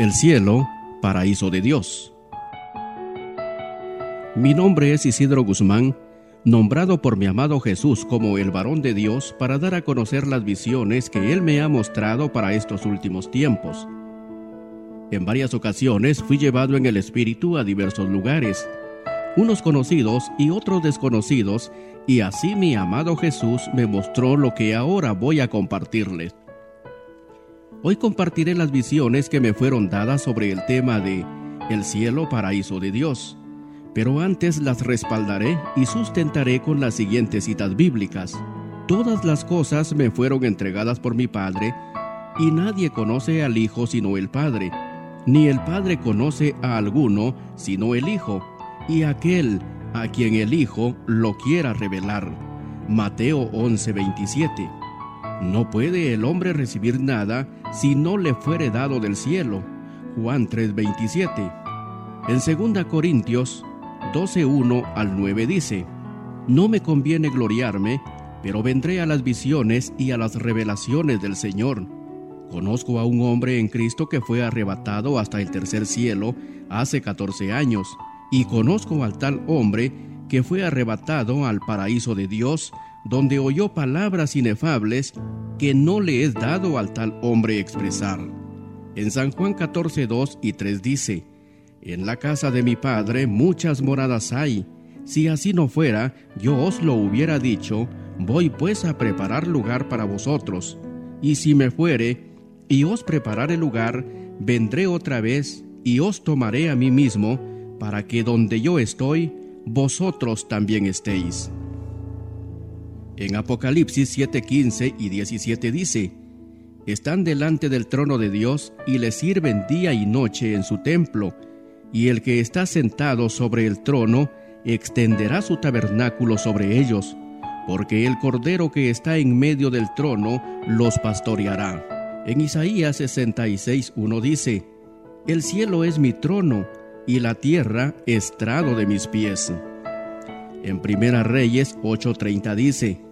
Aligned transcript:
El 0.00 0.14
cielo, 0.14 0.66
paraíso 1.02 1.50
de 1.50 1.60
Dios. 1.60 2.14
Mi 4.34 4.54
nombre 4.54 4.94
es 4.94 5.04
Isidro 5.04 5.44
Guzmán, 5.44 5.94
nombrado 6.42 7.02
por 7.02 7.18
mi 7.18 7.26
amado 7.26 7.60
Jesús 7.60 8.06
como 8.06 8.38
el 8.38 8.50
varón 8.50 8.80
de 8.80 8.94
Dios 8.94 9.34
para 9.38 9.58
dar 9.58 9.74
a 9.74 9.82
conocer 9.82 10.26
las 10.26 10.42
visiones 10.42 11.10
que 11.10 11.34
Él 11.34 11.42
me 11.42 11.60
ha 11.60 11.68
mostrado 11.68 12.32
para 12.32 12.54
estos 12.54 12.86
últimos 12.86 13.30
tiempos. 13.30 13.86
En 15.10 15.26
varias 15.26 15.52
ocasiones 15.52 16.22
fui 16.22 16.38
llevado 16.38 16.78
en 16.78 16.86
el 16.86 16.96
Espíritu 16.96 17.58
a 17.58 17.64
diversos 17.64 18.08
lugares, 18.08 18.66
unos 19.36 19.60
conocidos 19.60 20.32
y 20.38 20.48
otros 20.48 20.82
desconocidos, 20.82 21.72
y 22.06 22.20
así 22.20 22.56
mi 22.56 22.74
amado 22.74 23.16
Jesús 23.16 23.60
me 23.74 23.86
mostró 23.86 24.38
lo 24.38 24.54
que 24.54 24.74
ahora 24.74 25.12
voy 25.12 25.40
a 25.40 25.48
compartirles. 25.48 26.34
Hoy 27.82 27.96
compartiré 27.96 28.54
las 28.54 28.70
visiones 28.70 29.30
que 29.30 29.40
me 29.40 29.54
fueron 29.54 29.88
dadas 29.88 30.20
sobre 30.20 30.52
el 30.52 30.66
tema 30.66 31.00
de 31.00 31.24
el 31.70 31.82
cielo 31.82 32.28
paraíso 32.28 32.78
de 32.78 32.90
Dios, 32.90 33.38
pero 33.94 34.20
antes 34.20 34.60
las 34.60 34.84
respaldaré 34.84 35.58
y 35.76 35.86
sustentaré 35.86 36.60
con 36.60 36.78
las 36.78 36.92
siguientes 36.92 37.44
citas 37.44 37.74
bíblicas. 37.76 38.38
Todas 38.86 39.24
las 39.24 39.46
cosas 39.46 39.94
me 39.94 40.10
fueron 40.10 40.44
entregadas 40.44 41.00
por 41.00 41.14
mi 41.14 41.26
Padre, 41.26 41.74
y 42.38 42.50
nadie 42.50 42.90
conoce 42.90 43.42
al 43.42 43.56
Hijo 43.56 43.86
sino 43.86 44.18
el 44.18 44.28
Padre, 44.28 44.70
ni 45.24 45.48
el 45.48 45.58
Padre 45.60 45.98
conoce 45.98 46.54
a 46.60 46.76
alguno 46.76 47.34
sino 47.56 47.94
el 47.94 48.08
Hijo, 48.08 48.44
y 48.90 49.04
aquel 49.04 49.58
a 49.94 50.06
quien 50.08 50.34
el 50.34 50.52
Hijo 50.52 50.94
lo 51.06 51.34
quiera 51.38 51.72
revelar. 51.72 52.30
Mateo 52.90 53.50
11:27 53.52 54.79
no 55.40 55.70
puede 55.70 56.12
el 56.12 56.24
hombre 56.24 56.52
recibir 56.52 57.00
nada 57.00 57.48
si 57.72 57.94
no 57.94 58.18
le 58.18 58.34
fuere 58.34 58.70
dado 58.70 59.00
del 59.00 59.16
cielo. 59.16 59.62
Juan 60.16 60.48
3:27. 60.48 61.52
En 62.28 62.72
2 62.72 62.84
Corintios 62.84 63.64
12:1 64.12 64.84
al 64.94 65.16
9 65.16 65.46
dice, 65.46 65.86
No 66.46 66.68
me 66.68 66.80
conviene 66.80 67.30
gloriarme, 67.30 68.00
pero 68.42 68.62
vendré 68.62 69.00
a 69.00 69.06
las 69.06 69.22
visiones 69.22 69.92
y 69.98 70.10
a 70.10 70.18
las 70.18 70.34
revelaciones 70.34 71.20
del 71.22 71.36
Señor. 71.36 71.86
Conozco 72.50 72.98
a 72.98 73.04
un 73.04 73.20
hombre 73.22 73.58
en 73.60 73.68
Cristo 73.68 74.08
que 74.08 74.20
fue 74.20 74.42
arrebatado 74.42 75.18
hasta 75.18 75.40
el 75.40 75.50
tercer 75.50 75.86
cielo 75.86 76.34
hace 76.68 77.00
14 77.00 77.52
años, 77.52 77.86
y 78.30 78.44
conozco 78.44 79.04
al 79.04 79.18
tal 79.18 79.42
hombre 79.46 79.92
que 80.28 80.42
fue 80.42 80.64
arrebatado 80.64 81.46
al 81.46 81.60
paraíso 81.60 82.14
de 82.14 82.28
Dios 82.28 82.72
donde 83.04 83.38
oyó 83.38 83.72
palabras 83.74 84.36
inefables 84.36 85.14
que 85.58 85.74
no 85.74 86.00
le 86.00 86.24
es 86.24 86.34
dado 86.34 86.78
al 86.78 86.92
tal 86.92 87.18
hombre 87.22 87.58
expresar. 87.58 88.20
En 88.96 89.10
San 89.10 89.30
Juan 89.30 89.54
14, 89.54 90.06
2 90.06 90.38
y 90.42 90.52
3 90.52 90.82
dice, 90.82 91.24
En 91.80 92.06
la 92.06 92.16
casa 92.16 92.50
de 92.50 92.62
mi 92.62 92.76
Padre 92.76 93.26
muchas 93.26 93.82
moradas 93.82 94.32
hay. 94.32 94.66
Si 95.04 95.28
así 95.28 95.52
no 95.52 95.68
fuera, 95.68 96.14
yo 96.40 96.56
os 96.56 96.82
lo 96.82 96.94
hubiera 96.94 97.38
dicho, 97.38 97.88
voy 98.18 98.50
pues 98.50 98.84
a 98.84 98.98
preparar 98.98 99.46
lugar 99.46 99.88
para 99.88 100.04
vosotros. 100.04 100.78
Y 101.22 101.36
si 101.36 101.54
me 101.54 101.70
fuere, 101.70 102.24
y 102.68 102.84
os 102.84 103.02
prepararé 103.02 103.56
lugar, 103.56 104.04
vendré 104.38 104.86
otra 104.86 105.20
vez, 105.20 105.64
y 105.84 106.00
os 106.00 106.22
tomaré 106.24 106.70
a 106.70 106.76
mí 106.76 106.90
mismo, 106.90 107.40
para 107.78 108.06
que 108.06 108.22
donde 108.22 108.60
yo 108.60 108.78
estoy, 108.78 109.32
vosotros 109.66 110.48
también 110.48 110.86
estéis. 110.86 111.50
En 113.20 113.36
Apocalipsis 113.36 114.16
7:15 114.16 114.94
y 114.98 115.10
17 115.10 115.70
dice, 115.70 116.10
Están 116.86 117.22
delante 117.22 117.68
del 117.68 117.86
trono 117.86 118.16
de 118.16 118.30
Dios 118.30 118.72
y 118.86 118.96
le 118.96 119.12
sirven 119.12 119.66
día 119.68 119.92
y 119.92 120.06
noche 120.06 120.54
en 120.54 120.62
su 120.62 120.78
templo, 120.78 121.36
y 121.92 122.08
el 122.08 122.22
que 122.22 122.40
está 122.40 122.64
sentado 122.64 123.28
sobre 123.28 123.66
el 123.66 123.82
trono 123.82 124.30
extenderá 124.64 125.42
su 125.42 125.58
tabernáculo 125.58 126.38
sobre 126.38 126.78
ellos, 126.78 127.14
porque 127.66 128.06
el 128.06 128.18
cordero 128.18 128.72
que 128.72 128.88
está 128.88 129.18
en 129.18 129.38
medio 129.38 129.68
del 129.68 129.88
trono 129.94 130.42
los 130.66 130.98
pastoreará. 130.98 132.24
En 132.26 132.40
Isaías 132.40 133.02
66:1 133.02 134.20
dice, 134.22 134.64
El 135.26 135.42
cielo 135.42 135.84
es 135.84 135.98
mi 135.98 136.14
trono, 136.14 136.66
y 137.06 137.20
la 137.20 137.34
tierra 137.34 137.94
estrado 138.06 138.74
de 138.74 138.86
mis 138.86 139.06
pies. 139.08 139.52
En 140.62 140.80
Primera 140.80 141.22
Reyes 141.22 141.76
8:30 141.82 142.54
dice, 142.54 143.09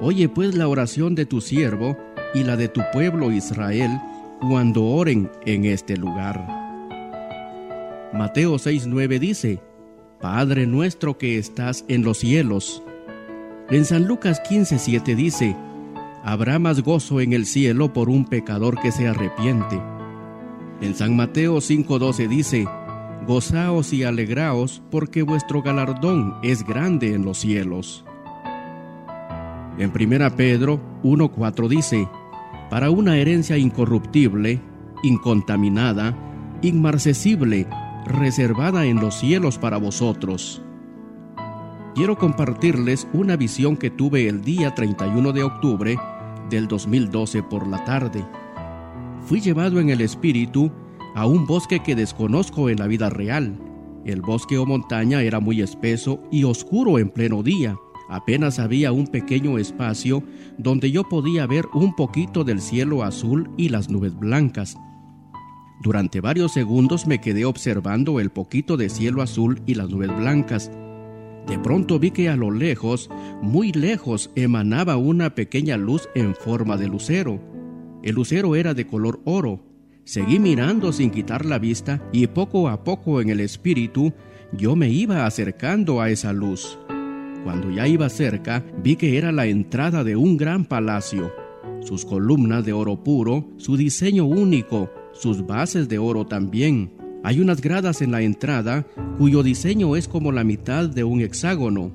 Oye 0.00 0.28
pues 0.28 0.54
la 0.54 0.68
oración 0.68 1.14
de 1.14 1.26
tu 1.26 1.40
siervo 1.40 1.96
y 2.34 2.44
la 2.44 2.56
de 2.56 2.68
tu 2.68 2.82
pueblo 2.92 3.32
Israel 3.32 3.90
cuando 4.40 4.84
oren 4.84 5.30
en 5.46 5.64
este 5.64 5.96
lugar. 5.96 6.46
Mateo 8.12 8.56
6:9 8.56 9.18
dice, 9.18 9.60
Padre 10.20 10.66
nuestro 10.66 11.18
que 11.18 11.38
estás 11.38 11.84
en 11.88 12.02
los 12.02 12.18
cielos. 12.18 12.82
En 13.70 13.84
San 13.84 14.06
Lucas 14.06 14.42
15:7 14.48 15.14
dice, 15.14 15.56
Habrá 16.22 16.58
más 16.58 16.82
gozo 16.82 17.20
en 17.20 17.32
el 17.32 17.46
cielo 17.46 17.92
por 17.92 18.08
un 18.08 18.24
pecador 18.24 18.80
que 18.80 18.92
se 18.92 19.06
arrepiente. 19.06 19.80
En 20.80 20.94
San 20.94 21.16
Mateo 21.16 21.58
5:12 21.58 22.28
dice, 22.28 22.66
Gozaos 23.26 23.92
y 23.92 24.04
alegraos 24.04 24.82
porque 24.90 25.22
vuestro 25.22 25.62
galardón 25.62 26.34
es 26.42 26.64
grande 26.64 27.14
en 27.14 27.24
los 27.24 27.38
cielos. 27.38 28.04
En 29.78 29.92
1 29.94 30.36
Pedro 30.36 30.80
1.4 31.02 31.68
dice, 31.68 32.08
para 32.70 32.90
una 32.90 33.18
herencia 33.18 33.58
incorruptible, 33.58 34.60
incontaminada, 35.02 36.16
inmarcesible, 36.62 37.66
reservada 38.06 38.86
en 38.86 38.96
los 39.00 39.16
cielos 39.16 39.58
para 39.58 39.76
vosotros. 39.76 40.62
Quiero 41.94 42.16
compartirles 42.16 43.06
una 43.12 43.36
visión 43.36 43.76
que 43.76 43.90
tuve 43.90 44.28
el 44.28 44.42
día 44.42 44.74
31 44.74 45.32
de 45.32 45.42
octubre 45.42 45.98
del 46.48 46.68
2012 46.68 47.42
por 47.42 47.66
la 47.66 47.84
tarde. 47.84 48.24
Fui 49.26 49.40
llevado 49.40 49.78
en 49.78 49.90
el 49.90 50.00
espíritu 50.00 50.72
a 51.14 51.26
un 51.26 51.46
bosque 51.46 51.80
que 51.80 51.94
desconozco 51.94 52.70
en 52.70 52.78
la 52.78 52.86
vida 52.86 53.10
real. 53.10 53.58
El 54.06 54.22
bosque 54.22 54.56
o 54.56 54.64
montaña 54.64 55.20
era 55.22 55.40
muy 55.40 55.60
espeso 55.60 56.22
y 56.30 56.44
oscuro 56.44 56.98
en 56.98 57.10
pleno 57.10 57.42
día 57.42 57.76
Apenas 58.08 58.58
había 58.58 58.92
un 58.92 59.06
pequeño 59.08 59.58
espacio 59.58 60.22
donde 60.58 60.90
yo 60.90 61.08
podía 61.08 61.46
ver 61.46 61.66
un 61.74 61.94
poquito 61.96 62.44
del 62.44 62.60
cielo 62.60 63.02
azul 63.02 63.50
y 63.56 63.68
las 63.68 63.90
nubes 63.90 64.16
blancas. 64.16 64.76
Durante 65.82 66.20
varios 66.20 66.52
segundos 66.52 67.06
me 67.06 67.20
quedé 67.20 67.44
observando 67.44 68.20
el 68.20 68.30
poquito 68.30 68.76
de 68.76 68.88
cielo 68.88 69.22
azul 69.22 69.60
y 69.66 69.74
las 69.74 69.90
nubes 69.90 70.16
blancas. 70.16 70.70
De 71.46 71.58
pronto 71.58 71.98
vi 71.98 72.10
que 72.10 72.28
a 72.28 72.36
lo 72.36 72.50
lejos, 72.50 73.10
muy 73.42 73.72
lejos, 73.72 74.30
emanaba 74.34 74.96
una 74.96 75.34
pequeña 75.34 75.76
luz 75.76 76.08
en 76.14 76.34
forma 76.34 76.76
de 76.76 76.88
lucero. 76.88 77.40
El 78.02 78.14
lucero 78.14 78.56
era 78.56 78.74
de 78.74 78.86
color 78.86 79.20
oro. 79.24 79.64
Seguí 80.04 80.38
mirando 80.38 80.92
sin 80.92 81.10
quitar 81.10 81.44
la 81.44 81.58
vista 81.58 82.02
y 82.12 82.26
poco 82.28 82.68
a 82.68 82.84
poco 82.84 83.20
en 83.20 83.28
el 83.28 83.40
espíritu 83.40 84.12
yo 84.52 84.76
me 84.76 84.88
iba 84.88 85.26
acercando 85.26 86.00
a 86.00 86.10
esa 86.10 86.32
luz. 86.32 86.78
Cuando 87.46 87.70
ya 87.70 87.86
iba 87.86 88.08
cerca, 88.08 88.64
vi 88.82 88.96
que 88.96 89.16
era 89.16 89.30
la 89.30 89.46
entrada 89.46 90.02
de 90.02 90.16
un 90.16 90.36
gran 90.36 90.64
palacio. 90.64 91.32
Sus 91.80 92.04
columnas 92.04 92.64
de 92.64 92.72
oro 92.72 93.04
puro, 93.04 93.46
su 93.56 93.76
diseño 93.76 94.24
único, 94.24 94.90
sus 95.12 95.46
bases 95.46 95.88
de 95.88 95.96
oro 95.96 96.26
también. 96.26 96.90
Hay 97.22 97.38
unas 97.38 97.60
gradas 97.60 98.02
en 98.02 98.10
la 98.10 98.22
entrada 98.22 98.84
cuyo 99.16 99.44
diseño 99.44 99.94
es 99.94 100.08
como 100.08 100.32
la 100.32 100.42
mitad 100.42 100.88
de 100.88 101.04
un 101.04 101.20
hexágono. 101.20 101.92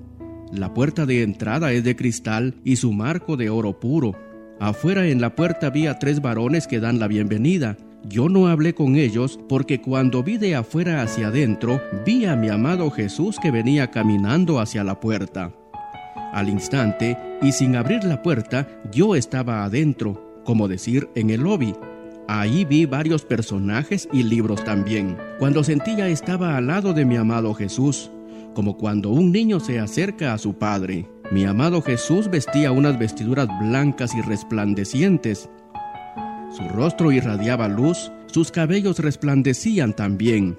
La 0.53 0.73
puerta 0.73 1.05
de 1.05 1.21
entrada 1.21 1.73
es 1.73 1.83
de 1.83 1.97
cristal 1.97 2.55
y 2.63 2.77
su 2.77 2.93
marco 2.93 3.35
de 3.35 3.49
oro 3.49 3.77
puro. 3.77 4.13
Afuera 4.57 5.05
en 5.05 5.19
la 5.19 5.35
puerta 5.35 5.67
había 5.67 5.99
tres 5.99 6.21
varones 6.21 6.65
que 6.65 6.79
dan 6.79 6.97
la 6.97 7.09
bienvenida. 7.09 7.75
Yo 8.03 8.29
no 8.29 8.47
hablé 8.47 8.73
con 8.73 8.95
ellos 8.95 9.39
porque 9.47 9.79
cuando 9.79 10.23
vi 10.23 10.37
de 10.37 10.55
afuera 10.55 11.03
hacia 11.03 11.27
adentro, 11.27 11.81
vi 12.05 12.25
a 12.25 12.35
mi 12.35 12.49
amado 12.49 12.89
Jesús 12.89 13.37
que 13.41 13.51
venía 13.51 13.91
caminando 13.91 14.59
hacia 14.59 14.83
la 14.83 14.99
puerta. 14.99 15.51
Al 16.33 16.49
instante, 16.49 17.17
y 17.41 17.51
sin 17.51 17.75
abrir 17.75 18.03
la 18.03 18.21
puerta, 18.23 18.67
yo 18.91 19.15
estaba 19.15 19.63
adentro, 19.63 20.41
como 20.45 20.67
decir, 20.67 21.09
en 21.15 21.29
el 21.29 21.41
lobby. 21.41 21.75
Ahí 22.27 22.65
vi 22.65 22.85
varios 22.85 23.23
personajes 23.23 24.07
y 24.11 24.23
libros 24.23 24.63
también. 24.63 25.17
Cuando 25.37 25.63
sentía 25.63 26.07
estaba 26.07 26.57
al 26.57 26.67
lado 26.67 26.93
de 26.93 27.05
mi 27.05 27.17
amado 27.17 27.53
Jesús, 27.53 28.09
como 28.55 28.77
cuando 28.77 29.09
un 29.09 29.31
niño 29.31 29.59
se 29.59 29.79
acerca 29.79 30.33
a 30.33 30.37
su 30.37 30.53
padre. 30.53 31.07
Mi 31.31 31.45
amado 31.45 31.81
Jesús 31.81 32.29
vestía 32.29 32.71
unas 32.71 32.97
vestiduras 32.97 33.47
blancas 33.61 34.15
y 34.15 34.21
resplandecientes, 34.21 35.49
su 36.51 36.67
rostro 36.67 37.11
irradiaba 37.11 37.67
luz, 37.67 38.11
sus 38.27 38.51
cabellos 38.51 38.99
resplandecían 38.99 39.95
también. 39.95 40.57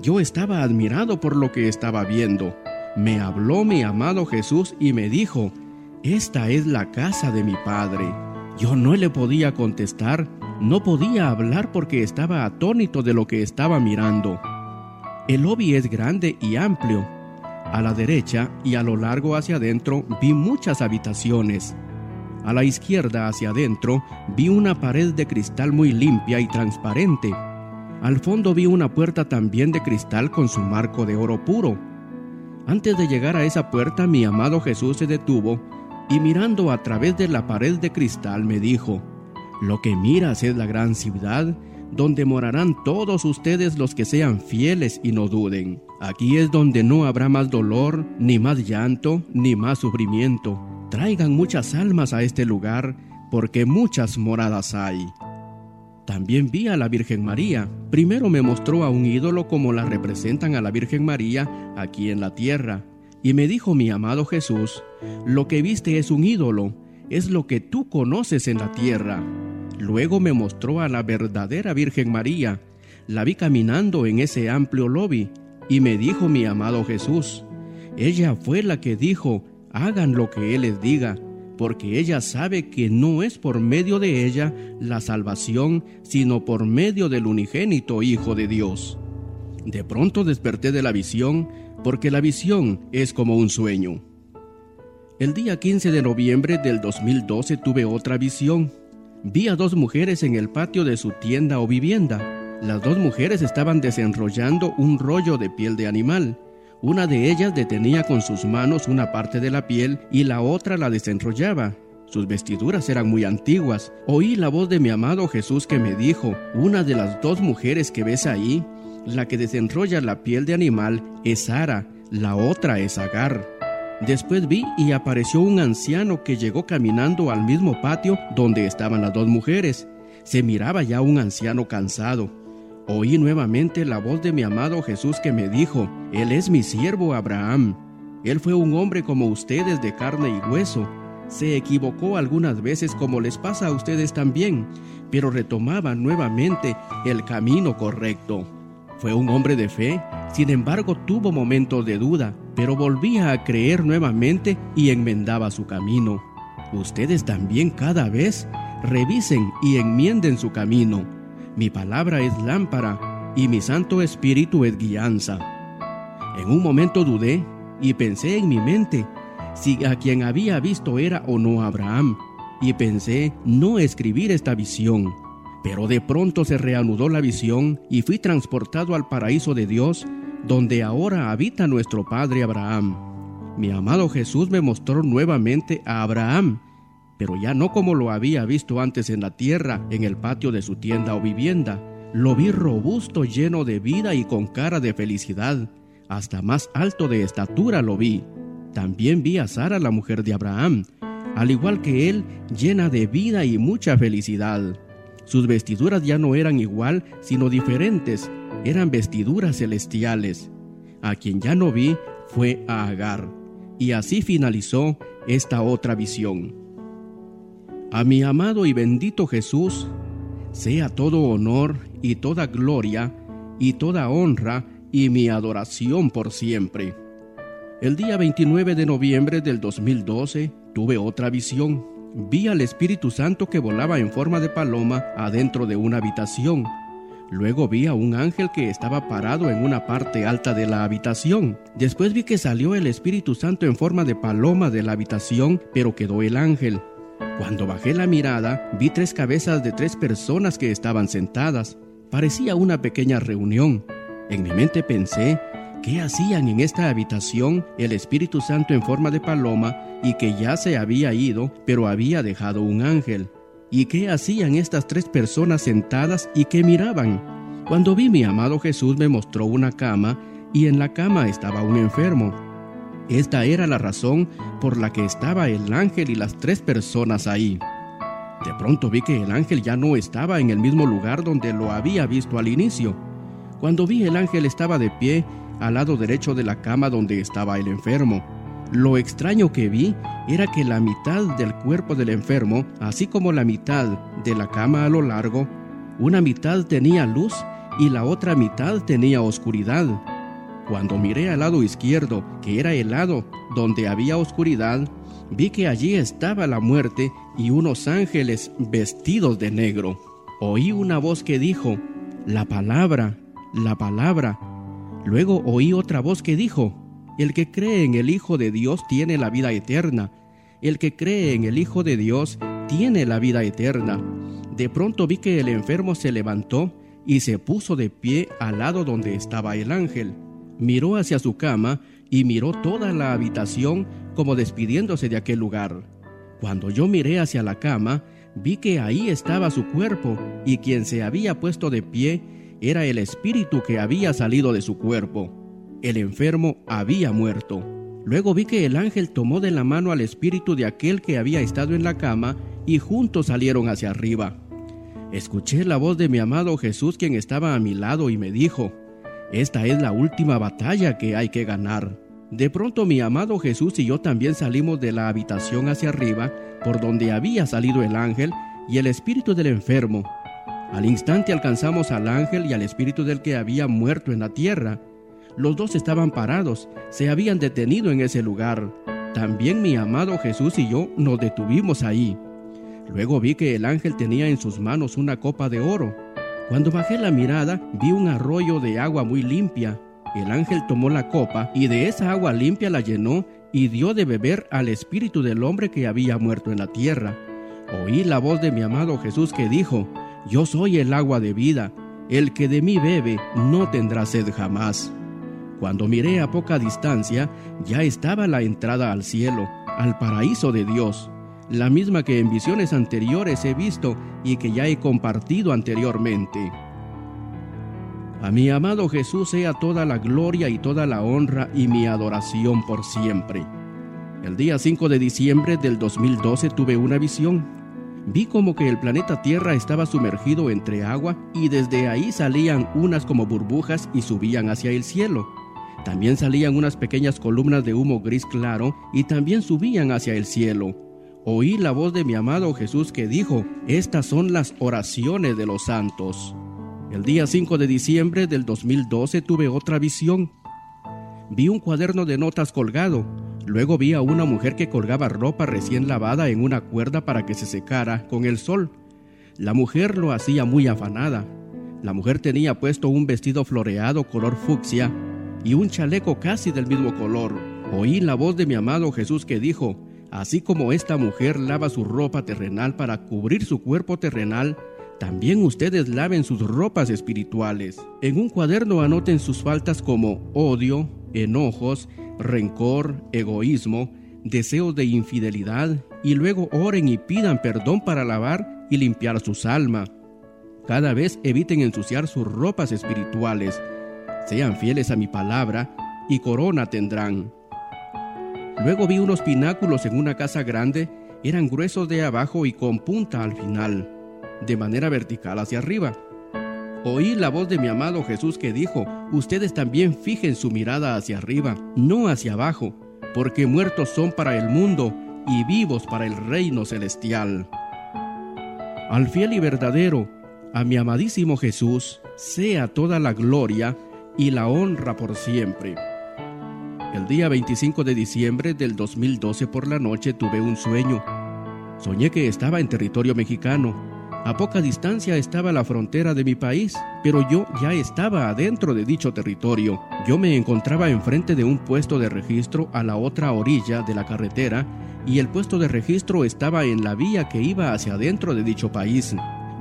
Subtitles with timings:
[0.00, 2.56] Yo estaba admirado por lo que estaba viendo.
[2.96, 5.52] Me habló mi amado Jesús y me dijo,
[6.02, 8.12] Esta es la casa de mi Padre.
[8.58, 10.28] Yo no le podía contestar
[10.60, 14.40] No podía hablar porque estaba atónito de lo que estaba mirando.
[15.28, 17.06] El lobby es grande y amplio.
[17.72, 21.76] A la derecha y a lo largo hacia adentro vi muchas habitaciones.
[22.48, 24.02] A la izquierda hacia adentro
[24.34, 27.30] vi una pared de cristal muy limpia y transparente.
[28.00, 31.78] Al fondo vi una puerta también de cristal con su marco de oro puro.
[32.66, 35.60] Antes de llegar a esa puerta mi amado Jesús se detuvo
[36.08, 39.02] y mirando a través de la pared de cristal me dijo,
[39.60, 41.54] Lo que miras es la gran ciudad
[41.92, 45.82] donde morarán todos ustedes los que sean fieles y no duden.
[46.00, 50.58] Aquí es donde no habrá más dolor, ni más llanto, ni más sufrimiento.
[50.90, 52.96] Traigan muchas almas a este lugar,
[53.30, 55.04] porque muchas moradas hay.
[56.06, 57.68] También vi a la Virgen María.
[57.90, 61.46] Primero me mostró a un ídolo como la representan a la Virgen María
[61.76, 62.84] aquí en la tierra.
[63.22, 64.82] Y me dijo mi amado Jesús,
[65.26, 66.72] lo que viste es un ídolo,
[67.10, 69.22] es lo que tú conoces en la tierra.
[69.78, 72.62] Luego me mostró a la verdadera Virgen María.
[73.06, 75.28] La vi caminando en ese amplio lobby
[75.68, 77.44] y me dijo mi amado Jesús.
[77.98, 81.16] Ella fue la que dijo, hagan lo que Él les diga,
[81.56, 87.08] porque ella sabe que no es por medio de ella la salvación, sino por medio
[87.08, 88.98] del unigénito Hijo de Dios.
[89.64, 91.48] De pronto desperté de la visión,
[91.82, 94.02] porque la visión es como un sueño.
[95.18, 98.70] El día 15 de noviembre del 2012 tuve otra visión
[99.22, 102.58] vi a dos mujeres en el patio de su tienda o vivienda.
[102.62, 106.38] Las dos mujeres estaban desenrollando un rollo de piel de animal.
[106.80, 110.76] Una de ellas detenía con sus manos una parte de la piel y la otra
[110.76, 111.74] la desenrollaba.
[112.06, 113.92] Sus vestiduras eran muy antiguas.
[114.06, 117.90] Oí la voz de mi amado Jesús que me dijo, una de las dos mujeres
[117.90, 118.64] que ves ahí,
[119.06, 123.44] la que desenrolla la piel de animal es Sara, la otra es Agar.
[124.00, 129.12] Después vi y apareció un anciano que llegó caminando al mismo patio donde estaban las
[129.12, 129.88] dos mujeres.
[130.22, 132.30] Se miraba ya un anciano cansado.
[132.90, 137.12] Oí nuevamente la voz de mi amado Jesús que me dijo, Él es mi siervo
[137.12, 137.76] Abraham.
[138.24, 140.88] Él fue un hombre como ustedes de carne y hueso.
[141.28, 144.66] Se equivocó algunas veces como les pasa a ustedes también,
[145.10, 146.74] pero retomaba nuevamente
[147.04, 148.46] el camino correcto.
[148.96, 150.02] Fue un hombre de fe,
[150.32, 156.22] sin embargo tuvo momentos de duda, pero volvía a creer nuevamente y enmendaba su camino.
[156.72, 158.48] Ustedes también cada vez
[158.82, 161.17] revisen y enmienden su camino.
[161.58, 165.38] Mi palabra es lámpara y mi Santo Espíritu es guianza.
[166.38, 167.44] En un momento dudé
[167.82, 169.04] y pensé en mi mente
[169.54, 172.16] si a quien había visto era o no Abraham,
[172.60, 175.12] y pensé no escribir esta visión
[175.62, 180.06] pero de pronto se reanudó la visión y fui transportado al paraíso de Dios,
[180.46, 182.96] donde ahora habita nuestro Padre Abraham.
[183.56, 186.60] Mi amado Jesús me mostró nuevamente a Abraham,
[187.18, 190.62] pero ya no como lo había visto antes en la tierra, en el patio de
[190.62, 191.82] su tienda o vivienda.
[192.14, 195.68] Lo vi robusto, lleno de vida y con cara de felicidad.
[196.08, 198.24] Hasta más alto de estatura lo vi.
[198.72, 200.84] También vi a Sara, la mujer de Abraham,
[201.34, 202.24] al igual que él,
[202.56, 204.78] llena de vida y mucha felicidad.
[205.24, 208.30] Sus vestiduras ya no eran igual, sino diferentes,
[208.64, 210.50] eran vestiduras celestiales.
[211.02, 211.96] A quien ya no vi
[212.28, 213.28] fue a Agar.
[213.78, 216.67] Y así finalizó esta otra visión.
[217.90, 219.88] A mi amado y bendito Jesús,
[220.52, 223.14] sea todo honor y toda gloria
[223.58, 226.94] y toda honra y mi adoración por siempre.
[227.80, 233.58] El día 29 de noviembre del 2012 tuve otra visión vi al Espíritu Santo que
[233.58, 236.64] volaba en forma de paloma adentro de una habitación.
[237.30, 241.58] Luego vi a un ángel que estaba parado en una parte alta de la habitación.
[241.76, 245.94] Después vi que salió el Espíritu Santo en forma de paloma de la habitación, pero
[245.94, 246.80] quedó el ángel.
[247.38, 251.78] Cuando bajé la mirada, vi tres cabezas de tres personas que estaban sentadas.
[252.10, 253.84] Parecía una pequeña reunión.
[254.28, 255.40] En mi mente pensé,
[255.82, 260.56] ¿qué hacían en esta habitación el Espíritu Santo en forma de paloma y que ya
[260.56, 263.30] se había ido, pero había dejado un ángel.
[263.70, 267.64] ¿Y qué hacían estas tres personas sentadas y qué miraban?
[267.68, 270.18] Cuando vi mi amado Jesús me mostró una cama
[270.54, 272.47] y en la cama estaba un enfermo.
[273.08, 274.28] Esta era la razón
[274.60, 277.58] por la que estaba el ángel y las tres personas ahí.
[278.44, 281.72] De pronto vi que el ángel ya no estaba en el mismo lugar donde lo
[281.72, 282.94] había visto al inicio.
[283.60, 285.24] Cuando vi el ángel estaba de pie
[285.60, 288.22] al lado derecho de la cama donde estaba el enfermo.
[288.72, 289.94] Lo extraño que vi
[290.28, 293.86] era que la mitad del cuerpo del enfermo, así como la mitad
[294.22, 295.48] de la cama a lo largo,
[295.98, 297.34] una mitad tenía luz
[297.78, 299.86] y la otra mitad tenía oscuridad.
[300.68, 303.24] Cuando miré al lado izquierdo, que era el lado
[303.56, 304.86] donde había oscuridad,
[305.30, 309.98] vi que allí estaba la muerte y unos ángeles vestidos de negro.
[310.40, 311.78] oí una voz que dijo,
[312.26, 313.18] la palabra,
[313.54, 314.38] la palabra.
[315.06, 316.74] Luego oí otra voz que dijo,
[317.18, 320.12] el que cree en el Hijo de Dios tiene la vida eterna.
[320.60, 324.00] El que cree en el Hijo de Dios tiene la vida eterna.
[324.54, 326.74] De pronto vi que el enfermo se levantó
[327.06, 330.14] y se puso de pie al lado donde estaba el ángel.
[330.58, 335.82] Miró hacia su cama y miró toda la habitación como despidiéndose de aquel lugar.
[336.40, 341.02] Cuando yo miré hacia la cama, vi que ahí estaba su cuerpo y quien se
[341.02, 342.22] había puesto de pie
[342.60, 345.32] era el espíritu que había salido de su cuerpo.
[345.82, 347.64] El enfermo había muerto.
[348.04, 351.40] Luego vi que el ángel tomó de la mano al espíritu de aquel que había
[351.40, 352.36] estado en la cama
[352.66, 354.36] y juntos salieron hacia arriba.
[355.12, 358.72] Escuché la voz de mi amado Jesús quien estaba a mi lado y me dijo,
[359.32, 361.98] esta es la última batalla que hay que ganar.
[362.30, 366.32] De pronto mi amado Jesús y yo también salimos de la habitación hacia arriba,
[366.64, 368.32] por donde había salido el ángel
[368.68, 370.02] y el espíritu del enfermo.
[370.72, 374.80] Al instante alcanzamos al ángel y al espíritu del que había muerto en la tierra.
[375.36, 378.70] Los dos estaban parados, se habían detenido en ese lugar.
[379.14, 382.16] También mi amado Jesús y yo nos detuvimos ahí.
[382.92, 385.94] Luego vi que el ángel tenía en sus manos una copa de oro
[386.48, 389.78] cuando bajé la mirada, vi un arroyo de agua muy limpia.
[390.14, 394.06] El ángel tomó la copa y de esa agua limpia la llenó y dio de
[394.06, 397.14] beber al espíritu del hombre que había muerto en la tierra.
[397.84, 399.86] Oí la voz de mi amado Jesús que dijo,
[400.26, 401.70] Yo soy el agua de vida,
[402.08, 404.90] el que de mí bebe no tendrá sed jamás.
[405.60, 407.28] Cuando miré a poca distancia,
[407.66, 411.10] ya estaba la entrada al cielo, al paraíso de Dios
[411.50, 416.52] la misma que en visiones anteriores he visto y que ya he compartido anteriormente.
[418.20, 422.66] A mi amado Jesús sea toda la gloria y toda la honra y mi adoración
[422.66, 423.46] por siempre.
[424.24, 427.46] El día 5 de diciembre del 2012 tuve una visión.
[428.08, 433.06] Vi como que el planeta Tierra estaba sumergido entre agua y desde ahí salían unas
[433.06, 435.28] como burbujas y subían hacia el cielo.
[435.84, 440.87] También salían unas pequeñas columnas de humo gris claro y también subían hacia el cielo
[441.30, 445.66] oí la voz de mi amado Jesús que dijo, estas son las oraciones de los
[445.66, 446.34] santos.
[446.90, 450.32] El día 5 de diciembre del 2012 tuve otra visión.
[451.28, 453.04] Vi un cuaderno de notas colgado.
[453.44, 457.34] Luego vi a una mujer que colgaba ropa recién lavada en una cuerda para que
[457.34, 458.70] se secara con el sol.
[459.36, 461.26] La mujer lo hacía muy afanada.
[461.82, 464.90] La mujer tenía puesto un vestido floreado color fucsia
[465.44, 467.34] y un chaleco casi del mismo color.
[467.70, 469.76] Oí la voz de mi amado Jesús que dijo,
[470.10, 474.56] Así como esta mujer lava su ropa terrenal para cubrir su cuerpo terrenal,
[474.98, 477.80] también ustedes laven sus ropas espirituales.
[478.02, 481.88] En un cuaderno anoten sus faltas como odio, enojos,
[482.18, 483.92] rencor, egoísmo,
[484.24, 489.90] deseos de infidelidad, y luego oren y pidan perdón para lavar y limpiar sus almas.
[490.66, 493.60] Cada vez eviten ensuciar sus ropas espirituales.
[494.26, 495.74] Sean fieles a mi palabra
[496.08, 497.32] y corona tendrán.
[498.64, 500.88] Luego vi unos pináculos en una casa grande,
[501.22, 503.88] eran gruesos de abajo y con punta al final,
[504.46, 505.92] de manera vertical hacia arriba.
[506.84, 511.18] Oí la voz de mi amado Jesús que dijo, ustedes también fijen su mirada hacia
[511.18, 512.74] arriba, no hacia abajo,
[513.14, 514.94] porque muertos son para el mundo
[515.26, 517.48] y vivos para el reino celestial.
[518.90, 520.08] Al fiel y verdadero,
[520.54, 523.76] a mi amadísimo Jesús, sea toda la gloria
[524.16, 525.76] y la honra por siempre.
[526.94, 531.04] El día 25 de diciembre del 2012 por la noche tuve un sueño.
[531.78, 533.76] Soñé que estaba en territorio mexicano.
[534.24, 538.86] A poca distancia estaba la frontera de mi país, pero yo ya estaba adentro de
[538.86, 539.78] dicho territorio.
[540.06, 544.06] Yo me encontraba enfrente de un puesto de registro a la otra orilla de la
[544.06, 544.66] carretera
[545.06, 548.72] y el puesto de registro estaba en la vía que iba hacia adentro de dicho
[548.72, 549.14] país.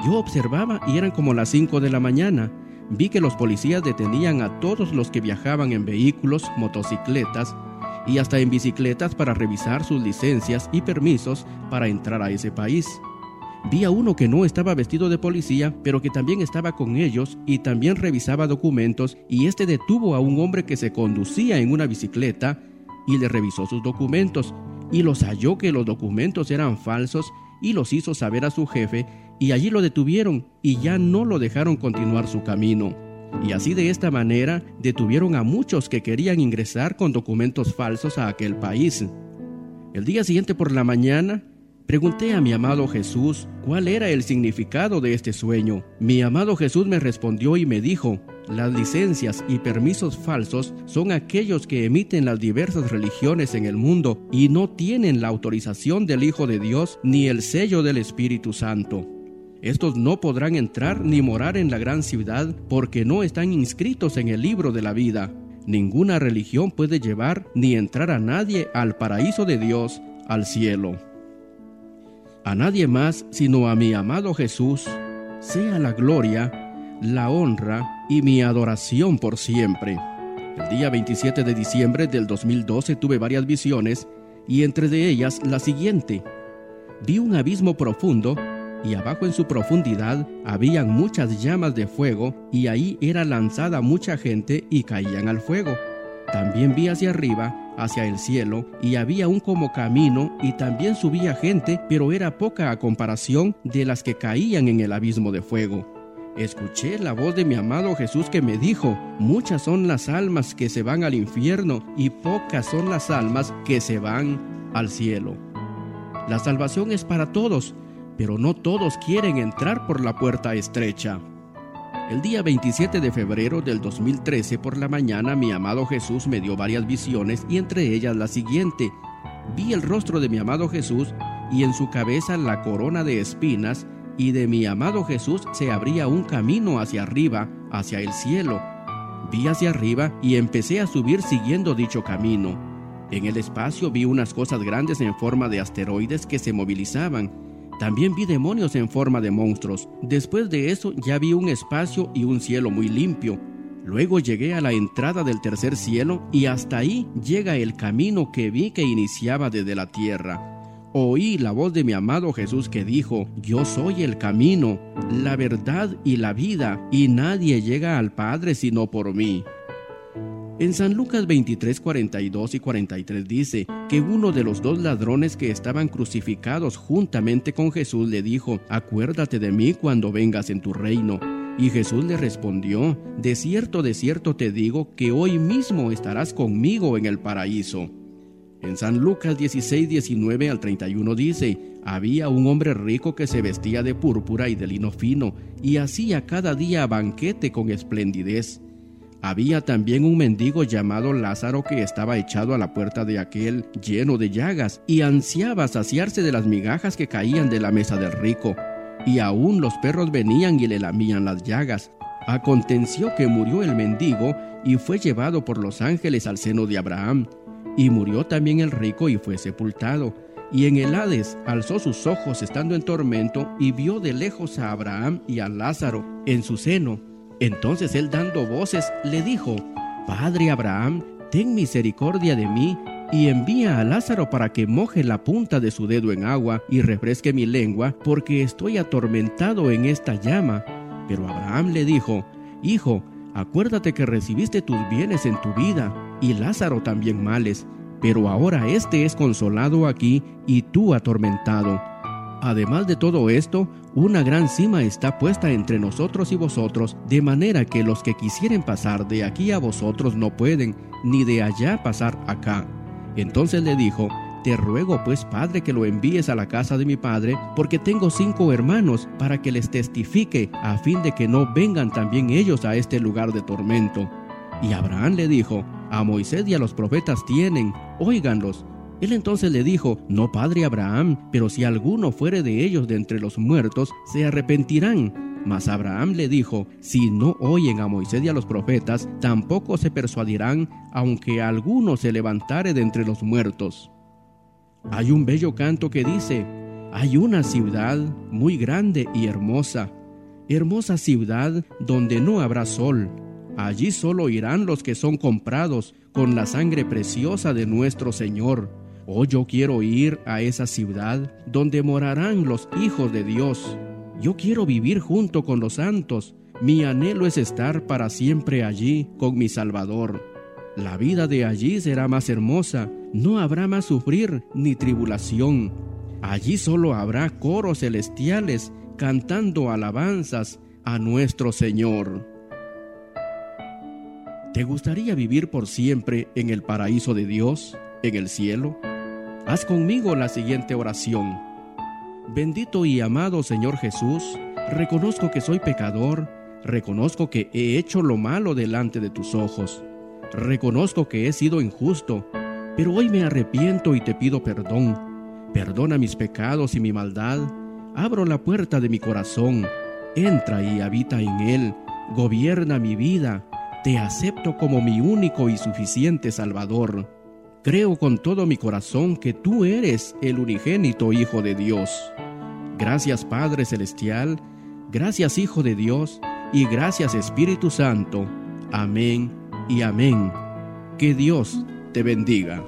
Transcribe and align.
Yo 0.05 0.13
observaba 0.13 0.79
y 0.87 0.97
eran 0.97 1.11
como 1.11 1.33
las 1.33 1.49
5 1.49 1.81
de 1.81 1.89
la 1.89 1.99
mañana 1.99 2.49
vi 2.89 3.09
que 3.09 3.21
los 3.21 3.35
policías 3.35 3.83
detenían 3.83 4.41
a 4.41 4.59
todos 4.59 4.93
los 4.93 5.11
que 5.11 5.21
viajaban 5.21 5.71
en 5.71 5.85
vehículos, 5.85 6.43
motocicletas 6.57 7.55
y 8.05 8.19
hasta 8.19 8.39
en 8.39 8.49
bicicletas 8.49 9.15
para 9.15 9.33
revisar 9.33 9.83
sus 9.83 10.01
licencias 10.01 10.69
y 10.71 10.81
permisos 10.81 11.45
para 11.69 11.87
entrar 11.87 12.21
a 12.21 12.31
ese 12.31 12.51
país. 12.51 12.87
Vi 13.69 13.83
a 13.83 13.89
uno 13.89 14.15
que 14.15 14.29
no 14.29 14.45
estaba 14.45 14.75
vestido 14.75 15.09
de 15.09 15.17
policía, 15.17 15.75
pero 15.83 16.01
que 16.01 16.09
también 16.09 16.41
estaba 16.41 16.75
con 16.75 16.95
ellos 16.95 17.37
y 17.45 17.59
también 17.59 17.97
revisaba 17.97 18.47
documentos 18.47 19.17
y 19.27 19.47
este 19.47 19.65
detuvo 19.65 20.15
a 20.15 20.19
un 20.19 20.39
hombre 20.39 20.63
que 20.63 20.77
se 20.77 20.93
conducía 20.93 21.57
en 21.57 21.71
una 21.71 21.85
bicicleta 21.85 22.63
y 23.07 23.17
le 23.17 23.27
revisó 23.27 23.65
sus 23.65 23.83
documentos 23.83 24.53
y 24.91 25.03
los 25.03 25.23
halló 25.23 25.57
que 25.57 25.73
los 25.73 25.85
documentos 25.85 26.49
eran 26.49 26.77
falsos 26.77 27.33
y 27.61 27.73
los 27.73 27.91
hizo 27.91 28.13
saber 28.13 28.45
a 28.45 28.51
su 28.51 28.65
jefe 28.67 29.05
y 29.39 29.51
allí 29.51 29.69
lo 29.69 29.81
detuvieron 29.81 30.47
y 30.61 30.77
ya 30.79 30.97
no 30.97 31.25
lo 31.25 31.39
dejaron 31.39 31.77
continuar 31.77 32.27
su 32.27 32.43
camino. 32.43 32.95
Y 33.45 33.51
así 33.51 33.73
de 33.73 33.89
esta 33.89 34.09
manera 34.11 34.63
detuvieron 34.81 35.35
a 35.35 35.43
muchos 35.43 35.89
que 35.89 36.01
querían 36.01 36.39
ingresar 36.39 36.95
con 36.95 37.11
documentos 37.11 37.73
falsos 37.75 38.17
a 38.17 38.27
aquel 38.27 38.55
país. 38.55 39.05
El 39.93 40.05
día 40.05 40.23
siguiente 40.23 40.55
por 40.55 40.71
la 40.71 40.83
mañana, 40.83 41.43
pregunté 41.85 42.33
a 42.33 42.41
mi 42.41 42.53
amado 42.53 42.87
Jesús 42.87 43.47
cuál 43.65 43.87
era 43.87 44.09
el 44.09 44.23
significado 44.23 45.01
de 45.01 45.13
este 45.13 45.33
sueño. 45.33 45.83
Mi 45.99 46.21
amado 46.21 46.55
Jesús 46.55 46.87
me 46.87 46.99
respondió 46.99 47.57
y 47.57 47.65
me 47.65 47.81
dijo, 47.81 48.19
las 48.49 48.73
licencias 48.73 49.43
y 49.49 49.59
permisos 49.59 50.17
falsos 50.17 50.73
son 50.85 51.11
aquellos 51.11 51.67
que 51.67 51.85
emiten 51.85 52.25
las 52.25 52.39
diversas 52.39 52.91
religiones 52.91 53.55
en 53.55 53.65
el 53.65 53.75
mundo 53.75 54.25
y 54.31 54.49
no 54.49 54.69
tienen 54.69 55.21
la 55.21 55.27
autorización 55.27 56.05
del 56.05 56.23
Hijo 56.23 56.47
de 56.47 56.59
Dios 56.59 56.99
ni 57.03 57.27
el 57.27 57.41
sello 57.41 57.83
del 57.83 57.97
Espíritu 57.97 58.53
Santo. 58.53 59.16
Estos 59.61 59.97
no 59.97 60.21
podrán 60.21 60.55
entrar 60.55 61.01
ni 61.01 61.21
morar 61.21 61.57
en 61.57 61.71
la 61.71 61.79
gran 61.79 62.03
ciudad 62.03 62.53
porque 62.69 63.05
no 63.05 63.23
están 63.23 63.51
inscritos 63.51 64.17
en 64.17 64.27
el 64.27 64.41
libro 64.41 64.71
de 64.71 64.81
la 64.81 64.93
vida. 64.93 65.31
Ninguna 65.65 66.19
religión 66.19 66.71
puede 66.71 66.99
llevar 66.99 67.47
ni 67.55 67.75
entrar 67.75 68.11
a 68.11 68.19
nadie 68.19 68.67
al 68.73 68.95
paraíso 68.95 69.45
de 69.45 69.57
Dios, 69.57 70.01
al 70.27 70.45
cielo. 70.45 70.97
A 72.45 72.55
nadie 72.55 72.87
más 72.87 73.25
sino 73.31 73.67
a 73.67 73.75
mi 73.75 73.93
amado 73.93 74.33
Jesús, 74.33 74.87
sea 75.39 75.79
la 75.79 75.91
gloria, 75.91 76.51
la 77.01 77.29
honra 77.29 78.05
y 78.09 78.21
mi 78.21 78.41
adoración 78.41 79.17
por 79.17 79.37
siempre. 79.37 79.97
El 80.57 80.77
día 80.77 80.89
27 80.89 81.43
de 81.43 81.53
diciembre 81.53 82.07
del 82.07 82.27
2012 82.27 82.95
tuve 82.95 83.17
varias 83.17 83.45
visiones 83.45 84.07
y 84.47 84.63
entre 84.63 84.87
de 84.87 85.09
ellas 85.09 85.41
la 85.45 85.59
siguiente. 85.59 86.23
Vi 87.05 87.19
un 87.19 87.35
abismo 87.35 87.75
profundo 87.75 88.35
y 88.87 88.95
abajo 88.95 89.25
en 89.25 89.33
su 89.33 89.45
profundidad 89.45 90.25
habían 90.45 90.89
muchas 90.89 91.41
llamas 91.41 91.75
de 91.75 91.87
fuego 91.87 92.33
y 92.51 92.67
ahí 92.67 92.97
era 93.01 93.25
lanzada 93.25 93.81
mucha 93.81 94.17
gente 94.17 94.65
y 94.69 94.83
caían 94.83 95.27
al 95.27 95.41
fuego. 95.41 95.75
También 96.31 96.73
vi 96.75 96.87
hacia 96.87 97.09
arriba, 97.09 97.55
hacia 97.77 98.05
el 98.05 98.17
cielo, 98.17 98.65
y 98.81 98.95
había 98.95 99.27
un 99.27 99.39
como 99.39 99.71
camino 99.71 100.37
y 100.41 100.53
también 100.53 100.95
subía 100.95 101.35
gente, 101.35 101.79
pero 101.89 102.11
era 102.11 102.37
poca 102.37 102.71
a 102.71 102.79
comparación 102.79 103.55
de 103.63 103.85
las 103.85 104.03
que 104.03 104.15
caían 104.15 104.67
en 104.67 104.79
el 104.79 104.93
abismo 104.93 105.31
de 105.31 105.41
fuego. 105.41 105.85
Escuché 106.37 106.99
la 106.99 107.13
voz 107.13 107.35
de 107.35 107.45
mi 107.45 107.55
amado 107.55 107.95
Jesús 107.95 108.29
que 108.29 108.41
me 108.41 108.57
dijo, 108.57 108.97
muchas 109.19 109.63
son 109.63 109.87
las 109.87 110.07
almas 110.07 110.53
que 110.53 110.69
se 110.69 110.83
van 110.83 111.03
al 111.03 111.15
infierno 111.15 111.83
y 111.97 112.09
pocas 112.09 112.67
son 112.67 112.89
las 112.89 113.09
almas 113.09 113.53
que 113.65 113.81
se 113.81 113.97
van 113.99 114.39
al 114.73 114.89
cielo. 114.89 115.35
La 116.27 116.39
salvación 116.39 116.91
es 116.91 117.05
para 117.05 117.31
todos, 117.31 117.73
pero 118.17 118.37
no 118.37 118.55
todos 118.55 118.97
quieren 118.97 119.37
entrar 119.37 119.85
por 119.85 120.03
la 120.03 120.15
puerta 120.15 120.55
estrecha. 120.55 121.19
El 122.09 122.21
día 122.21 122.41
27 122.41 122.99
de 122.99 123.11
febrero 123.11 123.61
del 123.61 123.81
2013 123.81 124.57
por 124.57 124.77
la 124.77 124.87
mañana 124.87 125.35
mi 125.35 125.51
amado 125.51 125.85
Jesús 125.85 126.25
me 126.25 126.41
dio 126.41 126.55
varias 126.55 126.87
visiones 126.87 127.45
y 127.49 127.57
entre 127.57 127.83
ellas 127.93 128.15
la 128.15 128.27
siguiente. 128.27 128.91
Vi 129.55 129.73
el 129.73 129.81
rostro 129.81 130.19
de 130.19 130.29
mi 130.29 130.37
amado 130.37 130.69
Jesús 130.69 131.13
y 131.51 131.63
en 131.63 131.73
su 131.73 131.89
cabeza 131.89 132.37
la 132.37 132.61
corona 132.61 133.03
de 133.03 133.19
espinas 133.19 133.85
y 134.17 134.31
de 134.31 134.47
mi 134.47 134.65
amado 134.65 135.03
Jesús 135.03 135.43
se 135.53 135.71
abría 135.71 136.07
un 136.07 136.23
camino 136.23 136.79
hacia 136.79 137.03
arriba, 137.03 137.49
hacia 137.71 137.99
el 137.99 138.11
cielo. 138.13 138.61
Vi 139.31 139.47
hacia 139.47 139.69
arriba 139.69 140.13
y 140.21 140.37
empecé 140.37 140.79
a 140.79 140.87
subir 140.87 141.21
siguiendo 141.21 141.75
dicho 141.75 142.03
camino. 142.03 142.57
En 143.11 143.25
el 143.25 143.37
espacio 143.37 143.91
vi 143.91 144.05
unas 144.05 144.33
cosas 144.33 144.63
grandes 144.63 145.01
en 145.01 145.13
forma 145.15 145.49
de 145.49 145.59
asteroides 145.59 146.25
que 146.25 146.39
se 146.39 146.53
movilizaban 146.53 147.46
también 147.79 148.15
vi 148.15 148.25
demonios 148.25 148.75
en 148.75 148.89
forma 148.89 149.21
de 149.21 149.31
monstruos. 149.31 149.87
Después 150.01 150.49
de 150.49 150.71
eso 150.71 150.93
ya 151.05 151.19
vi 151.19 151.33
un 151.33 151.49
espacio 151.49 152.11
y 152.13 152.23
un 152.23 152.41
cielo 152.41 152.71
muy 152.71 152.87
limpio. 152.87 153.39
Luego 153.85 154.19
llegué 154.19 154.53
a 154.53 154.61
la 154.61 154.73
entrada 154.73 155.23
del 155.23 155.39
tercer 155.39 155.75
cielo 155.75 156.27
y 156.31 156.47
hasta 156.47 156.77
ahí 156.77 157.07
llega 157.23 157.55
el 157.55 157.75
camino 157.75 158.31
que 158.31 158.51
vi 158.51 158.71
que 158.71 158.81
iniciaba 158.81 159.49
desde 159.49 159.75
la 159.75 159.87
tierra. 159.87 160.57
Oí 160.93 161.37
la 161.37 161.51
voz 161.51 161.73
de 161.73 161.83
mi 161.83 161.93
amado 161.93 162.33
Jesús 162.33 162.69
que 162.69 162.83
dijo, 162.83 163.29
Yo 163.37 163.65
soy 163.65 164.03
el 164.03 164.17
camino, 164.17 164.79
la 165.11 165.35
verdad 165.35 165.95
y 166.03 166.17
la 166.17 166.33
vida, 166.33 166.81
y 166.91 167.07
nadie 167.07 167.61
llega 167.61 167.97
al 167.97 168.13
Padre 168.13 168.55
sino 168.55 168.89
por 168.89 169.13
mí. 169.13 169.43
En 170.59 170.73
San 170.73 170.95
Lucas 170.95 171.27
23, 171.27 171.79
42 171.79 172.55
y 172.55 172.59
43 172.59 173.27
dice 173.27 173.67
que 173.87 174.01
uno 174.01 174.31
de 174.31 174.43
los 174.43 174.63
dos 174.63 174.79
ladrones 174.79 175.37
que 175.37 175.51
estaban 175.51 175.87
crucificados 175.87 176.77
juntamente 176.77 177.53
con 177.53 177.71
Jesús 177.71 178.09
le 178.09 178.23
dijo, 178.23 178.59
acuérdate 178.67 179.37
de 179.37 179.51
mí 179.51 179.75
cuando 179.75 180.11
vengas 180.11 180.49
en 180.49 180.61
tu 180.61 180.73
reino. 180.73 181.19
Y 181.59 181.69
Jesús 181.69 182.03
le 182.05 182.17
respondió, 182.17 182.99
de 183.21 183.35
cierto, 183.35 183.83
de 183.83 183.93
cierto 183.93 184.35
te 184.35 184.51
digo 184.51 184.95
que 184.95 185.11
hoy 185.11 185.37
mismo 185.37 185.91
estarás 185.91 186.33
conmigo 186.33 186.97
en 186.97 187.05
el 187.05 187.19
paraíso. 187.19 187.91
En 188.63 188.77
San 188.77 188.97
Lucas 188.97 189.37
16, 189.37 189.87
19 189.87 190.49
al 190.49 190.59
31 190.59 191.13
dice, 191.13 191.59
había 191.85 192.29
un 192.29 192.47
hombre 192.47 192.73
rico 192.73 193.13
que 193.13 193.27
se 193.27 193.43
vestía 193.43 193.83
de 193.83 193.93
púrpura 193.93 194.49
y 194.49 194.55
de 194.55 194.65
lino 194.65 194.89
fino, 194.89 195.35
y 195.61 195.77
hacía 195.77 196.25
cada 196.25 196.55
día 196.55 196.87
banquete 196.87 197.51
con 197.51 197.69
esplendidez. 197.69 198.59
Había 199.27 199.59
también 199.59 200.05
un 200.05 200.15
mendigo 200.15 200.63
llamado 200.63 201.11
Lázaro 201.11 201.61
que 201.61 201.81
estaba 201.81 202.17
echado 202.17 202.53
a 202.53 202.57
la 202.57 202.73
puerta 202.73 203.03
de 203.03 203.19
aquel 203.19 203.65
lleno 203.81 204.17
de 204.17 204.29
llagas 204.29 204.79
y 204.87 205.01
ansiaba 205.01 205.67
saciarse 205.67 206.21
de 206.21 206.31
las 206.31 206.45
migajas 206.45 206.95
que 206.95 207.07
caían 207.07 207.49
de 207.49 207.59
la 207.59 207.69
mesa 207.69 207.97
del 207.97 208.13
rico. 208.13 208.55
Y 209.05 209.19
aún 209.19 209.59
los 209.59 209.73
perros 209.79 210.11
venían 210.11 210.61
y 210.61 210.67
le 210.67 210.79
lamían 210.79 211.25
las 211.25 211.43
llagas. 211.43 211.91
Aconteció 212.25 213.13
que 213.15 213.27
murió 213.27 213.63
el 213.63 213.75
mendigo 213.75 214.33
y 214.63 214.77
fue 214.77 214.97
llevado 214.97 215.43
por 215.43 215.57
los 215.57 215.81
ángeles 215.81 216.25
al 216.25 216.37
seno 216.37 216.65
de 216.65 216.77
Abraham. 216.77 217.27
Y 217.75 217.89
murió 217.89 218.25
también 218.25 218.61
el 218.61 218.71
rico 218.71 219.09
y 219.09 219.17
fue 219.17 219.37
sepultado. 219.37 220.15
Y 220.53 220.67
en 220.67 220.77
el 220.77 220.95
Hades 220.95 221.37
alzó 221.45 221.79
sus 221.79 222.07
ojos 222.07 222.43
estando 222.43 222.75
en 222.75 222.81
tormento 222.81 223.53
y 223.59 223.73
vio 223.73 223.99
de 223.99 224.13
lejos 224.13 224.57
a 224.57 224.71
Abraham 224.71 225.21
y 225.27 225.39
a 225.39 225.49
Lázaro 225.49 226.05
en 226.25 226.43
su 226.43 226.55
seno. 226.55 227.16
Entonces 227.39 227.95
él 227.95 228.09
dando 228.09 228.45
voces 228.45 228.91
le 229.03 229.21
dijo, 229.21 229.55
Padre 230.07 230.49
Abraham, 230.49 231.03
ten 231.31 231.53
misericordia 231.53 232.35
de 232.35 232.47
mí 232.47 232.77
y 233.11 233.27
envía 233.27 233.79
a 233.79 233.83
Lázaro 233.83 234.29
para 234.29 234.51
que 234.51 234.67
moje 234.67 235.03
la 235.03 235.23
punta 235.23 235.59
de 235.59 235.71
su 235.71 235.87
dedo 235.87 236.11
en 236.11 236.25
agua 236.25 236.61
y 236.69 236.81
refresque 236.81 237.33
mi 237.33 237.45
lengua, 237.45 237.95
porque 238.03 238.41
estoy 238.41 238.77
atormentado 238.77 239.71
en 239.71 239.85
esta 239.85 240.15
llama. 240.15 240.63
Pero 241.07 241.27
Abraham 241.27 241.71
le 241.71 241.85
dijo, 241.85 242.25
Hijo, 242.63 243.03
acuérdate 243.33 243.93
que 243.93 244.05
recibiste 244.05 244.61
tus 244.61 244.77
bienes 244.89 245.25
en 245.25 245.39
tu 245.41 245.53
vida, 245.53 245.93
y 246.19 246.33
Lázaro 246.33 246.81
también 246.81 247.23
males, 247.23 247.65
pero 248.01 248.27
ahora 248.27 248.67
éste 248.67 249.05
es 249.05 249.15
consolado 249.15 249.87
aquí 249.87 250.23
y 250.45 250.63
tú 250.63 250.93
atormentado. 250.93 251.81
Además 252.41 252.85
de 252.85 252.95
todo 252.95 253.29
esto, 253.29 253.67
una 253.95 254.21
gran 254.21 254.47
cima 254.47 254.83
está 254.83 255.17
puesta 255.17 255.51
entre 255.51 255.79
nosotros 255.79 256.31
y 256.31 256.35
vosotros, 256.35 256.95
de 257.07 257.21
manera 257.21 257.65
que 257.65 257.83
los 257.83 258.03
que 258.03 258.13
quisieren 258.13 258.61
pasar 258.61 259.07
de 259.07 259.23
aquí 259.23 259.51
a 259.51 259.57
vosotros 259.57 260.15
no 260.15 260.35
pueden, 260.35 260.75
ni 261.03 261.23
de 261.23 261.41
allá 261.41 261.81
pasar 261.81 262.17
acá. 262.27 262.67
Entonces 263.15 263.63
le 263.63 263.75
dijo, 263.75 264.07
Te 264.43 264.55
ruego 264.55 265.03
pues, 265.03 265.25
Padre, 265.25 265.61
que 265.61 265.73
lo 265.73 265.83
envíes 265.83 266.29
a 266.29 266.35
la 266.35 266.47
casa 266.47 266.77
de 266.77 266.85
mi 266.85 266.95
Padre, 266.95 267.35
porque 267.55 267.79
tengo 267.79 268.11
cinco 268.11 268.53
hermanos, 268.53 269.09
para 269.17 269.41
que 269.41 269.51
les 269.51 269.69
testifique, 269.71 270.51
a 270.53 270.77
fin 270.77 271.01
de 271.01 271.13
que 271.13 271.27
no 271.27 271.51
vengan 271.53 271.91
también 271.91 272.29
ellos 272.29 272.65
a 272.65 272.75
este 272.75 272.99
lugar 272.99 273.33
de 273.33 273.41
tormento. 273.41 274.07
Y 274.61 274.73
Abraham 274.73 275.15
le 275.15 275.27
dijo, 275.27 275.63
A 275.89 276.03
Moisés 276.03 276.47
y 276.47 276.53
a 276.53 276.59
los 276.59 276.75
profetas 276.75 277.25
tienen, 277.25 277.73
óiganlos. 277.99 278.63
Él 278.99 279.13
entonces 279.13 279.51
le 279.51 279.63
dijo, 279.63 279.99
No, 280.09 280.31
padre 280.31 280.65
Abraham, 280.65 281.29
pero 281.31 281.49
si 281.49 281.63
alguno 281.63 282.11
fuere 282.11 282.41
de 282.41 282.63
ellos 282.63 282.87
de 282.87 282.95
entre 282.95 283.19
los 283.19 283.37
muertos, 283.37 283.91
se 284.11 284.25
arrepentirán. 284.25 285.41
Mas 285.45 285.67
Abraham 285.67 286.13
le 286.13 286.27
dijo, 286.27 286.67
Si 286.79 287.11
no 287.11 287.37
oyen 287.39 287.79
a 287.79 287.87
Moisés 287.87 288.23
y 288.23 288.27
a 288.27 288.33
los 288.33 288.45
profetas, 288.45 289.07
tampoco 289.21 289.77
se 289.77 289.91
persuadirán, 289.91 290.67
aunque 290.91 291.41
alguno 291.41 291.95
se 291.95 292.11
levantare 292.11 292.73
de 292.73 292.81
entre 292.81 293.05
los 293.05 293.21
muertos. 293.21 293.91
Hay 294.89 295.11
un 295.11 295.25
bello 295.25 295.53
canto 295.53 295.91
que 295.91 296.03
dice, 296.03 296.45
Hay 296.91 297.17
una 297.17 297.43
ciudad 297.43 297.99
muy 298.31 298.57
grande 298.57 299.07
y 299.13 299.27
hermosa, 299.27 299.91
hermosa 300.49 300.97
ciudad 300.97 301.63
donde 301.79 302.19
no 302.19 302.41
habrá 302.41 302.65
sol. 302.65 303.11
Allí 303.57 303.91
solo 303.91 304.29
irán 304.29 304.65
los 304.65 304.81
que 304.81 304.95
son 304.95 305.17
comprados 305.17 305.93
con 306.13 306.35
la 306.35 306.47
sangre 306.47 306.83
preciosa 306.83 307.53
de 307.53 307.67
nuestro 307.67 308.11
Señor 308.11 308.86
Oh, 309.09 309.23
yo 309.23 309.47
quiero 309.47 309.81
ir 309.81 310.19
a 310.25 310.41
esa 310.41 310.67
ciudad 310.67 311.31
donde 311.45 311.81
morarán 311.81 312.43
los 312.43 312.67
hijos 312.77 313.13
de 313.13 313.23
Dios. 313.23 313.77
Yo 314.19 314.35
quiero 314.35 314.65
vivir 314.65 314.99
junto 314.99 315.45
con 315.45 315.61
los 315.61 315.75
santos. 315.75 316.35
Mi 316.59 316.83
anhelo 316.83 317.25
es 317.25 317.37
estar 317.37 317.87
para 317.87 318.09
siempre 318.09 318.65
allí 318.65 319.07
con 319.17 319.37
mi 319.37 319.47
Salvador. 319.47 320.21
La 320.75 320.97
vida 320.97 321.25
de 321.25 321.45
allí 321.45 321.79
será 321.79 322.09
más 322.09 322.29
hermosa, 322.29 322.91
no 323.13 323.39
habrá 323.39 323.65
más 323.65 323.85
sufrir 323.85 324.43
ni 324.53 324.75
tribulación. 324.75 325.71
Allí 326.21 326.57
solo 326.57 326.93
habrá 326.93 327.29
coros 327.29 327.79
celestiales 327.79 328.73
cantando 328.97 329.71
alabanzas 329.71 330.59
a 330.83 330.99
nuestro 330.99 331.53
Señor. 331.53 332.27
¿Te 334.53 334.65
gustaría 334.65 335.15
vivir 335.15 335.49
por 335.49 335.65
siempre 335.65 336.27
en 336.35 336.49
el 336.49 336.61
paraíso 336.61 337.13
de 337.13 337.25
Dios, 337.25 337.77
en 338.03 338.15
el 338.15 338.27
cielo? 338.27 338.77
Haz 339.47 339.63
conmigo 339.63 340.13
la 340.13 340.27
siguiente 340.27 340.75
oración. 340.75 341.39
Bendito 342.35 342.83
y 342.83 342.99
amado 342.99 343.43
Señor 343.43 343.77
Jesús, 343.77 344.37
reconozco 344.71 345.31
que 345.31 345.39
soy 345.39 345.59
pecador, 345.59 346.29
reconozco 346.65 347.29
que 347.29 347.49
he 347.53 347.77
hecho 347.77 348.01
lo 348.01 348.17
malo 348.17 348.55
delante 348.55 348.99
de 348.99 349.09
tus 349.09 349.33
ojos, 349.33 349.81
reconozco 350.33 351.07
que 351.07 351.29
he 351.29 351.31
sido 351.31 351.61
injusto, 351.61 352.29
pero 352.75 352.93
hoy 352.93 353.07
me 353.07 353.23
arrepiento 353.23 353.95
y 353.95 354.01
te 354.01 354.13
pido 354.13 354.43
perdón. 354.43 354.99
Perdona 355.53 355.97
mis 355.97 356.17
pecados 356.17 356.75
y 356.75 356.81
mi 356.81 356.91
maldad, 356.91 357.39
abro 357.95 358.25
la 358.25 358.43
puerta 358.43 358.81
de 358.81 358.89
mi 358.89 358.99
corazón, 358.99 359.65
entra 360.17 360.61
y 360.61 360.81
habita 360.81 361.21
en 361.21 361.39
él, 361.39 361.73
gobierna 362.17 362.79
mi 362.79 362.97
vida, 362.97 363.45
te 363.85 363.97
acepto 363.97 364.57
como 364.57 364.81
mi 364.81 364.99
único 364.99 365.47
y 365.47 365.57
suficiente 365.57 366.33
Salvador. 366.33 367.16
Creo 367.67 367.97
con 367.97 368.17
todo 368.17 368.45
mi 368.45 368.55
corazón 368.55 369.17
que 369.17 369.33
tú 369.33 369.65
eres 369.65 370.15
el 370.21 370.39
unigénito 370.39 371.11
Hijo 371.11 371.41
de 371.41 371.53
Dios. 371.53 371.89
Gracias 372.77 373.25
Padre 373.25 373.65
Celestial, 373.65 374.41
gracias 374.89 375.37
Hijo 375.37 375.63
de 375.63 375.75
Dios 375.75 376.21
y 376.53 376.65
gracias 376.65 377.13
Espíritu 377.13 377.69
Santo. 377.69 378.25
Amén 378.71 379.33
y 379.67 379.81
amén. 379.81 380.31
Que 380.97 381.13
Dios 381.13 381.65
te 381.91 382.03
bendiga. 382.03 382.63